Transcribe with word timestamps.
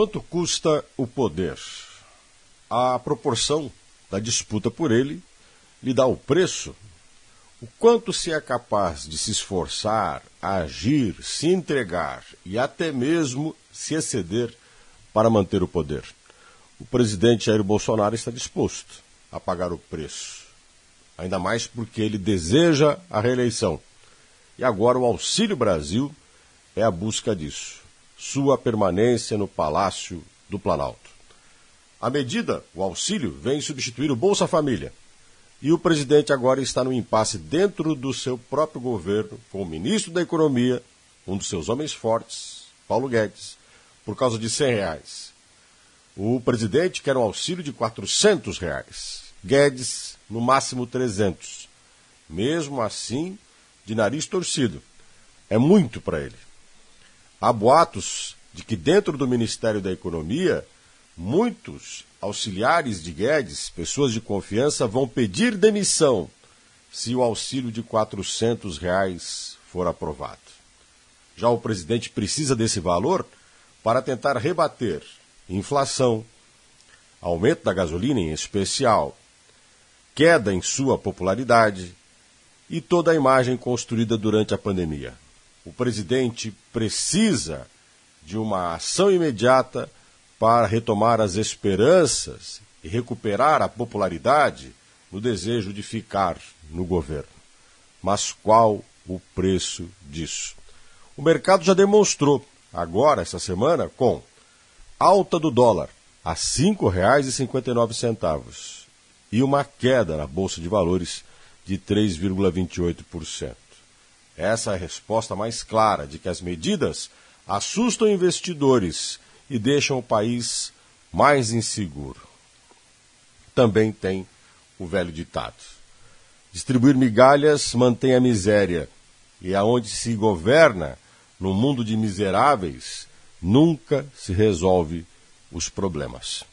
Quanto 0.00 0.22
custa 0.22 0.82
o 0.96 1.06
poder? 1.06 1.58
A 2.70 2.98
proporção 2.98 3.70
da 4.10 4.18
disputa 4.18 4.70
por 4.70 4.90
ele 4.90 5.22
lhe 5.82 5.92
dá 5.92 6.06
o 6.06 6.16
preço. 6.16 6.74
O 7.60 7.66
quanto 7.78 8.10
se 8.10 8.32
é 8.32 8.40
capaz 8.40 9.06
de 9.06 9.18
se 9.18 9.30
esforçar, 9.30 10.22
agir, 10.40 11.22
se 11.22 11.48
entregar 11.48 12.24
e 12.46 12.58
até 12.58 12.90
mesmo 12.90 13.54
se 13.70 13.92
exceder 13.92 14.56
para 15.12 15.28
manter 15.28 15.62
o 15.62 15.68
poder. 15.68 16.02
O 16.80 16.86
presidente 16.86 17.44
Jair 17.44 17.62
Bolsonaro 17.62 18.14
está 18.14 18.30
disposto 18.30 19.02
a 19.30 19.38
pagar 19.38 19.70
o 19.70 19.76
preço. 19.76 20.46
Ainda 21.18 21.38
mais 21.38 21.66
porque 21.66 22.00
ele 22.00 22.16
deseja 22.16 22.98
a 23.10 23.20
reeleição. 23.20 23.78
E 24.56 24.64
agora 24.64 24.98
o 24.98 25.04
Auxílio 25.04 25.56
Brasil 25.56 26.10
é 26.74 26.82
a 26.82 26.90
busca 26.90 27.36
disso. 27.36 27.80
Sua 28.22 28.58
permanência 28.58 29.38
no 29.38 29.48
Palácio 29.48 30.22
do 30.46 30.58
Planalto. 30.58 31.08
A 31.98 32.10
medida, 32.10 32.62
o 32.74 32.82
auxílio, 32.82 33.32
vem 33.40 33.62
substituir 33.62 34.10
o 34.10 34.14
Bolsa 34.14 34.46
Família. 34.46 34.92
E 35.62 35.72
o 35.72 35.78
presidente 35.78 36.30
agora 36.30 36.60
está 36.60 36.84
no 36.84 36.92
impasse 36.92 37.38
dentro 37.38 37.94
do 37.94 38.12
seu 38.12 38.36
próprio 38.36 38.78
governo, 38.78 39.40
com 39.50 39.62
o 39.62 39.66
ministro 39.66 40.12
da 40.12 40.20
Economia, 40.20 40.82
um 41.26 41.38
dos 41.38 41.48
seus 41.48 41.70
homens 41.70 41.94
fortes, 41.94 42.64
Paulo 42.86 43.08
Guedes, 43.08 43.56
por 44.04 44.14
causa 44.14 44.38
de 44.38 44.50
100 44.50 44.74
reais. 44.74 45.32
O 46.14 46.42
presidente 46.42 47.00
quer 47.00 47.16
um 47.16 47.22
auxílio 47.22 47.64
de 47.64 47.72
400 47.72 48.58
reais. 48.58 49.22
Guedes, 49.42 50.18
no 50.28 50.42
máximo 50.42 50.86
300. 50.86 51.70
Mesmo 52.28 52.82
assim, 52.82 53.38
de 53.86 53.94
nariz 53.94 54.26
torcido. 54.26 54.82
É 55.48 55.56
muito 55.56 56.02
para 56.02 56.20
ele. 56.20 56.49
Há 57.40 57.52
boatos 57.52 58.36
de 58.52 58.62
que 58.62 58.76
dentro 58.76 59.16
do 59.16 59.26
Ministério 59.26 59.80
da 59.80 59.90
Economia, 59.90 60.66
muitos 61.16 62.04
auxiliares 62.20 63.02
de 63.02 63.12
Guedes, 63.12 63.70
pessoas 63.70 64.12
de 64.12 64.20
confiança, 64.20 64.86
vão 64.86 65.08
pedir 65.08 65.56
demissão 65.56 66.28
se 66.92 67.14
o 67.14 67.22
auxílio 67.22 67.72
de 67.72 67.82
400 67.82 68.76
reais 68.76 69.56
for 69.72 69.86
aprovado. 69.86 70.40
Já 71.36 71.48
o 71.48 71.58
presidente 71.58 72.10
precisa 72.10 72.54
desse 72.54 72.80
valor 72.80 73.24
para 73.82 74.02
tentar 74.02 74.36
rebater 74.36 75.02
inflação, 75.48 76.24
aumento 77.20 77.64
da 77.64 77.72
gasolina 77.72 78.20
em 78.20 78.32
especial, 78.32 79.16
queda 80.14 80.52
em 80.52 80.60
sua 80.60 80.98
popularidade 80.98 81.94
e 82.68 82.80
toda 82.80 83.12
a 83.12 83.14
imagem 83.14 83.56
construída 83.56 84.18
durante 84.18 84.52
a 84.52 84.58
pandemia. 84.58 85.14
O 85.70 85.72
presidente 85.72 86.52
precisa 86.72 87.66
de 88.24 88.36
uma 88.36 88.74
ação 88.74 89.08
imediata 89.08 89.88
para 90.36 90.66
retomar 90.66 91.20
as 91.20 91.36
esperanças 91.36 92.60
e 92.82 92.88
recuperar 92.88 93.62
a 93.62 93.68
popularidade 93.68 94.74
no 95.12 95.20
desejo 95.20 95.72
de 95.72 95.80
ficar 95.80 96.36
no 96.70 96.84
governo. 96.84 97.28
Mas 98.02 98.32
qual 98.32 98.84
o 99.06 99.20
preço 99.32 99.88
disso? 100.08 100.56
O 101.16 101.22
mercado 101.22 101.62
já 101.62 101.72
demonstrou, 101.72 102.44
agora, 102.72 103.22
essa 103.22 103.38
semana, 103.38 103.88
com 103.88 104.20
alta 104.98 105.38
do 105.38 105.52
dólar 105.52 105.88
a 106.24 106.32
R$ 106.32 106.36
5,59 106.36 108.86
e 109.30 109.40
uma 109.40 109.62
queda 109.62 110.16
na 110.16 110.26
Bolsa 110.26 110.60
de 110.60 110.68
Valores 110.68 111.22
de 111.64 111.78
3,28%. 111.78 113.69
Essa 114.40 114.72
é 114.72 114.74
a 114.74 114.78
resposta 114.78 115.36
mais 115.36 115.62
clara 115.62 116.06
de 116.06 116.18
que 116.18 116.28
as 116.28 116.40
medidas 116.40 117.10
assustam 117.46 118.08
investidores 118.08 119.20
e 119.50 119.58
deixam 119.58 119.98
o 119.98 120.02
país 120.02 120.72
mais 121.12 121.52
inseguro. 121.52 122.20
Também 123.54 123.92
tem 123.92 124.26
o 124.78 124.86
velho 124.86 125.12
ditado: 125.12 125.62
distribuir 126.50 126.96
migalhas 126.96 127.74
mantém 127.74 128.14
a 128.14 128.20
miséria, 128.20 128.88
e 129.42 129.54
aonde 129.54 129.88
se 129.88 130.14
governa 130.14 130.98
no 131.38 131.52
mundo 131.52 131.84
de 131.84 131.94
miseráveis, 131.94 133.06
nunca 133.42 134.06
se 134.16 134.32
resolve 134.32 135.04
os 135.52 135.68
problemas. 135.68 136.44